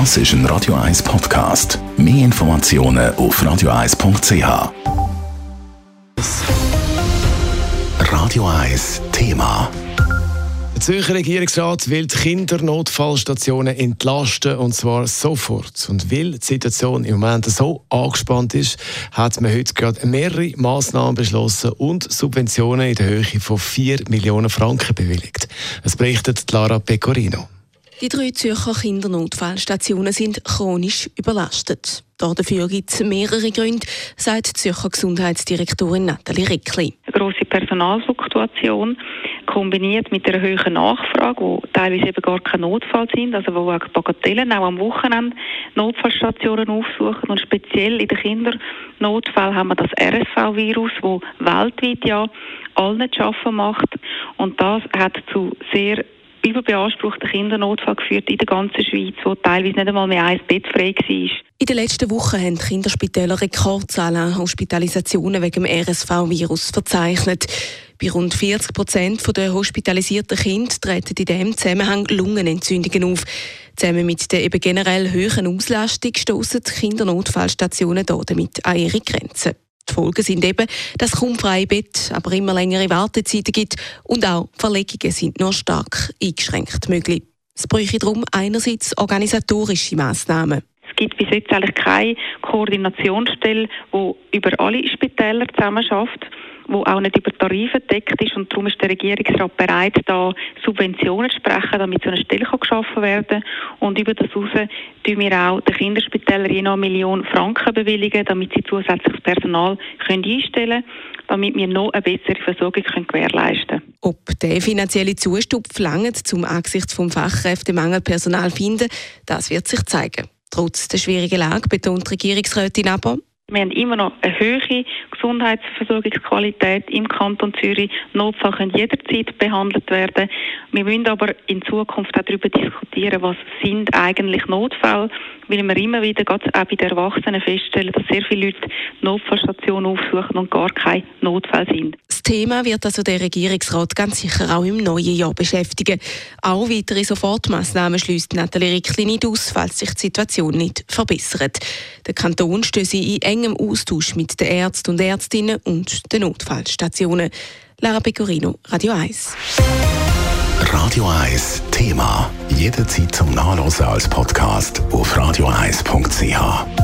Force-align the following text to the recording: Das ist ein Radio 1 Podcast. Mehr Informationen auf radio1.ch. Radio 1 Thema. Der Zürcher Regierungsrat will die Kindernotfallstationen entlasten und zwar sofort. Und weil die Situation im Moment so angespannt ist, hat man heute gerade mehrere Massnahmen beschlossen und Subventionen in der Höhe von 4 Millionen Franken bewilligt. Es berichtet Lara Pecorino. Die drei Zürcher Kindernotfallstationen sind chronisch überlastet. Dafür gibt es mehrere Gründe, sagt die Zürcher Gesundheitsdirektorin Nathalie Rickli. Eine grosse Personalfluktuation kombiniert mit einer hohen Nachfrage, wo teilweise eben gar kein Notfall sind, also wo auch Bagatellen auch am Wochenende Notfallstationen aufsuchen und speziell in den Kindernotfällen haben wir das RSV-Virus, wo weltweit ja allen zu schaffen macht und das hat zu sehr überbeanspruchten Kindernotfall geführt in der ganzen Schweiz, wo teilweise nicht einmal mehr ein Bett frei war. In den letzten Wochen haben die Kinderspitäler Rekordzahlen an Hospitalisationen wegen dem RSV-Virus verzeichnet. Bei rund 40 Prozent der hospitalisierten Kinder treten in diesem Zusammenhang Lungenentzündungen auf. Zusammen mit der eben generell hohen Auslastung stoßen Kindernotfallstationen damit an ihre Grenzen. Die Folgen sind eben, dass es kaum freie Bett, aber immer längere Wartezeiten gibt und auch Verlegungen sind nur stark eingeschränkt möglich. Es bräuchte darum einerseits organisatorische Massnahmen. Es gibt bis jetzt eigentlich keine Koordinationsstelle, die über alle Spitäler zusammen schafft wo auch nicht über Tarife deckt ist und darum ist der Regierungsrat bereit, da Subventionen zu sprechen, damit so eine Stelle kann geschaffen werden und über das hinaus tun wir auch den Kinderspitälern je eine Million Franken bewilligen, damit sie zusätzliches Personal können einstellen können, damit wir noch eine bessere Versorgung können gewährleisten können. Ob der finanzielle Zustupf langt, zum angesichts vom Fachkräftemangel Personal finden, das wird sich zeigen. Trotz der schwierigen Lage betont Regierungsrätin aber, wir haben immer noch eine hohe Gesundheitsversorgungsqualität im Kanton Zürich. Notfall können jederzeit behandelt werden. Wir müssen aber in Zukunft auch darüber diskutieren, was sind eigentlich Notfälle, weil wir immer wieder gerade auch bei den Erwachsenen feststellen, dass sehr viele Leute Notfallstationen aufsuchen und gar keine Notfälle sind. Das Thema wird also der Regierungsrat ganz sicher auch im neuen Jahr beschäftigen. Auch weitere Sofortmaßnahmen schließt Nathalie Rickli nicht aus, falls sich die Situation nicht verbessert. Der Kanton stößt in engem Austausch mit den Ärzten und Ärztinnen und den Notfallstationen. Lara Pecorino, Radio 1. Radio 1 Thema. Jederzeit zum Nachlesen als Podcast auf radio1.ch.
Das 0.00 0.16
ist 0.16 0.32
ein 0.32 0.44
Radio 0.46 0.74
1 0.74 1.04
Podcast. 1.04 1.78
Mehr 1.96 2.24
Informationen 2.24 3.14
auf 3.14 3.40
radio1.ch. 3.40 4.72
Radio 8.00 8.48
1 8.48 9.02
Thema. 9.12 9.70
Der 10.74 10.80
Zürcher 10.80 11.14
Regierungsrat 11.14 11.88
will 11.88 12.08
die 12.08 12.16
Kindernotfallstationen 12.16 13.76
entlasten 13.76 14.56
und 14.56 14.74
zwar 14.74 15.06
sofort. 15.06 15.86
Und 15.88 16.10
weil 16.10 16.40
die 16.40 16.44
Situation 16.44 17.04
im 17.04 17.20
Moment 17.20 17.46
so 17.46 17.84
angespannt 17.88 18.54
ist, 18.54 18.78
hat 19.12 19.40
man 19.40 19.52
heute 19.54 19.74
gerade 19.74 20.04
mehrere 20.08 20.50
Massnahmen 20.56 21.14
beschlossen 21.14 21.70
und 21.70 22.12
Subventionen 22.12 22.88
in 22.88 22.94
der 22.96 23.06
Höhe 23.06 23.38
von 23.38 23.58
4 23.58 24.00
Millionen 24.08 24.50
Franken 24.50 24.92
bewilligt. 24.96 25.46
Es 25.84 25.94
berichtet 25.94 26.50
Lara 26.50 26.80
Pecorino. 26.80 27.46
Die 28.00 28.08
drei 28.08 28.30
Zürcher 28.30 28.72
Kindernotfallstationen 28.74 30.12
sind 30.12 30.44
chronisch 30.44 31.08
überlastet. 31.16 32.02
Dafür 32.18 32.66
gibt 32.66 32.90
es 32.90 33.00
mehrere 33.04 33.50
Gründe, 33.50 33.86
sagt 34.16 34.48
die 34.48 34.52
Zürcher 34.54 34.90
Gesundheitsdirektorin 34.90 36.06
Nathalie 36.06 36.48
Rickli. 36.48 36.94
Eine 37.06 37.12
grosse 37.12 37.44
Personalfluktuation 37.44 38.96
kombiniert 39.46 40.10
mit 40.10 40.26
einer 40.28 40.42
hohen 40.42 40.72
Nachfrage, 40.72 41.40
wo 41.40 41.62
teilweise 41.72 42.08
eben 42.08 42.22
gar 42.22 42.40
kein 42.40 42.62
Notfall 42.62 43.06
sind, 43.14 43.34
also 43.34 43.54
wo 43.54 43.70
auch 43.70 43.88
Bagatellen 43.92 44.52
auch 44.52 44.64
am 44.64 44.78
Wochenende 44.78 45.36
Notfallstationen 45.76 46.68
aufsuchen 46.68 47.30
und 47.30 47.40
speziell 47.40 48.00
in 48.00 48.08
den 48.08 48.18
Kindernotfällen 48.18 49.54
haben 49.54 49.68
wir 49.68 49.76
das 49.76 49.90
RSV-Virus, 50.00 50.92
wo 51.00 51.20
weltweit 51.38 52.04
ja 52.04 52.26
allen 52.74 53.12
zu 53.12 53.18
schaffen 53.18 53.54
macht 53.54 53.88
und 54.36 54.60
das 54.60 54.82
hat 54.96 55.16
zu 55.32 55.52
sehr 55.72 56.04
überbeanspruchten 56.44 57.28
Kindernotfall 57.28 57.96
geführt 57.96 58.28
in 58.28 58.38
der 58.38 58.46
ganzen 58.46 58.84
Schweiz, 58.84 59.14
wo 59.24 59.34
teilweise 59.34 59.74
nicht 59.76 59.88
einmal 59.88 60.06
mehr 60.06 60.24
ein 60.24 60.40
Bett 60.46 60.66
frei 60.66 60.94
war. 60.94 61.30
In 61.58 61.66
den 61.66 61.76
letzten 61.76 62.10
Wochen 62.10 62.40
haben 62.40 62.58
die 62.58 62.64
Kinderspitäler 62.64 63.40
Rekordzahlen 63.40 64.16
an 64.16 64.38
Hospitalisationen 64.38 65.40
wegen 65.42 65.64
dem 65.64 65.66
RSV-Virus 65.66 66.70
verzeichnet. 66.70 67.46
Bei 68.00 68.10
rund 68.10 68.34
40 68.34 68.74
Prozent 68.74 69.36
der 69.36 69.54
hospitalisierten 69.54 70.36
Kinder 70.36 70.74
treten 70.80 71.14
in 71.16 71.24
diesem 71.24 71.56
Zusammenhang 71.56 72.06
Lungenentzündungen 72.10 73.12
auf. 73.12 73.24
Zusammen 73.76 74.04
mit 74.04 74.30
der 74.32 74.44
eben 74.44 74.60
generell 74.60 75.12
hohen 75.12 75.46
Auslastung 75.46 76.12
stoßen 76.16 76.62
Kindernotfallstationen 76.62 78.04
damit 78.04 78.64
an 78.66 78.76
ihre 78.76 79.00
Grenzen. 79.00 79.52
Die 79.88 79.94
Folgen 79.94 80.22
sind 80.22 80.44
eben, 80.44 80.66
dass 80.98 81.12
es 81.12 81.20
kaum 81.20 81.36
freie 81.36 81.66
Bett, 81.66 82.10
aber 82.14 82.32
immer 82.32 82.54
längere 82.54 82.88
Wartezeiten 82.90 83.52
gibt 83.52 83.76
und 84.04 84.26
auch 84.26 84.48
Verlegungen 84.58 85.12
sind 85.12 85.40
nur 85.40 85.52
stark 85.52 86.12
eingeschränkt 86.22 86.88
möglich. 86.88 87.22
Es 87.56 87.68
bräuchte 87.68 87.98
darum 87.98 88.24
einerseits 88.32 88.96
organisatorische 88.98 89.96
Massnahmen. 89.96 90.62
Es 90.88 90.96
gibt 90.96 91.16
bis 91.16 91.28
jetzt 91.30 91.52
eigentlich 91.52 91.74
keine 91.74 92.16
Koordinationsstelle, 92.42 93.68
die 93.92 94.36
über 94.36 94.50
alle 94.58 94.86
Spitäler 94.88 95.46
zusammen 95.54 95.84
schafft 95.84 96.26
wo 96.68 96.82
auch 96.84 97.00
nicht 97.00 97.16
über 97.16 97.30
Tarife 97.32 97.80
deckt 97.80 98.20
ist 98.22 98.36
und 98.36 98.52
darum 98.52 98.66
ist 98.66 98.80
der 98.80 98.90
Regierungsrat 98.90 99.56
bereit, 99.56 99.96
da 100.06 100.32
Subventionen 100.64 101.30
zu 101.30 101.36
sprechen, 101.36 101.78
damit 101.78 102.02
so 102.02 102.10
eine 102.10 102.20
Stelle 102.20 102.44
kann 102.44 102.60
geschaffen 102.60 103.02
werden 103.02 103.44
und 103.80 103.98
über 103.98 104.14
das 104.14 104.30
hinaus 104.30 104.68
tun 105.04 105.18
wir 105.18 105.32
auch 105.38 105.60
den 105.60 105.74
Kinderspitälern 105.74 106.50
je 106.50 106.58
eine 106.60 106.76
Million 106.76 107.24
Franken 107.24 107.74
bewilligen, 107.74 108.24
damit 108.24 108.52
sie 108.54 108.62
zusätzliches 108.64 109.20
Personal 109.22 109.76
können 110.06 110.24
einstellen 110.24 110.82
können, 110.82 110.84
damit 111.28 111.54
wir 111.54 111.66
noch 111.66 111.90
eine 111.92 112.02
bessere 112.02 112.42
Versorgung 112.44 112.82
können 112.82 113.06
gewährleisten 113.06 113.80
können. 113.80 113.94
Ob 114.00 114.18
der 114.40 114.60
finanzielle 114.60 115.16
Zustupf 115.16 115.78
langt, 115.78 116.26
zum 116.26 116.44
angesichts 116.44 116.94
vom 116.94 117.10
Fachkräftemangel 117.10 118.00
Personal 118.00 118.50
finden, 118.50 118.88
das 119.26 119.50
wird 119.50 119.68
sich 119.68 119.84
zeigen. 119.84 120.28
Trotz 120.50 120.88
der 120.88 120.98
schwierigen 120.98 121.38
Lage 121.38 121.68
betont 121.68 122.08
Regierungsrätin 122.10 122.88
aber, 122.88 123.18
wir 123.50 123.60
haben 123.60 123.72
immer 123.72 123.96
noch 123.96 124.12
eine 124.22 124.40
hohe 124.40 124.84
Gesundheitsversorgungsqualität 125.10 126.88
im 126.88 127.06
Kanton 127.06 127.52
Zürich. 127.60 127.90
Notfall 128.14 128.52
können 128.52 128.72
jederzeit 128.74 129.36
behandelt 129.38 129.90
werden. 129.90 130.30
Wir 130.72 130.84
müssen 130.84 131.06
aber 131.08 131.34
in 131.46 131.60
Zukunft 131.62 132.18
auch 132.18 132.22
darüber 132.22 132.48
diskutieren, 132.48 133.20
was 133.20 133.36
sind 133.62 133.94
eigentlich 133.94 134.46
Notfälle, 134.46 135.10
weil 135.48 135.62
wir 135.62 135.76
immer 135.76 136.00
wieder 136.00 136.24
gerade 136.24 136.46
auch 136.54 136.64
bei 136.64 136.74
den 136.74 136.88
Erwachsenen 136.88 137.42
feststellen, 137.42 137.92
dass 137.92 138.06
sehr 138.10 138.22
viele 138.22 138.46
Leute 138.46 138.68
Notfallstationen 139.02 139.86
aufsuchen 139.86 140.38
und 140.38 140.50
gar 140.50 140.70
keine 140.70 141.04
Notfälle 141.20 141.66
sind. 141.66 141.96
Das 142.08 142.22
Thema 142.22 142.64
wird 142.64 142.86
also 142.86 143.02
der 143.02 143.20
Regierungsrat 143.20 143.94
ganz 143.94 144.22
sicher 144.22 144.56
auch 144.56 144.64
im 144.64 144.78
neuen 144.78 145.14
Jahr 145.14 145.34
beschäftigen. 145.34 146.00
Auch 146.40 146.70
weitere 146.70 147.04
Sofortmaßnahmen 147.04 147.98
schließt 147.98 148.32
Nathalie 148.34 148.72
Rickli 148.72 149.04
nicht 149.04 149.26
aus, 149.26 149.50
falls 149.52 149.78
sich 149.80 149.92
die 149.94 150.06
Situation 150.06 150.54
nicht 150.54 150.84
verbessert. 150.88 151.58
Der 152.06 152.14
Kanton 152.14 152.62
stößt 152.64 152.94
in 152.94 153.20
engem 153.34 153.56
Austausch 153.56 154.14
mit 154.14 154.38
den 154.38 154.46
Ärzten 154.46 154.92
und 154.92 155.00
Ärztinnen 155.00 155.58
und 155.64 156.12
den 156.12 156.20
Notfallstationen. 156.20 157.30
Lara 157.80 157.98
Pecorino, 157.98 158.58
Radio 158.68 158.92
1. 158.92 159.32
Radio 160.60 161.08
1 161.08 161.62
Thema. 161.72 162.30
Jederzeit 162.56 163.12
zum 163.14 163.32
Nachlesen 163.32 163.86
als 163.86 164.08
Podcast 164.08 164.80
auf 164.92 165.18
radio1.ch. 165.18 166.83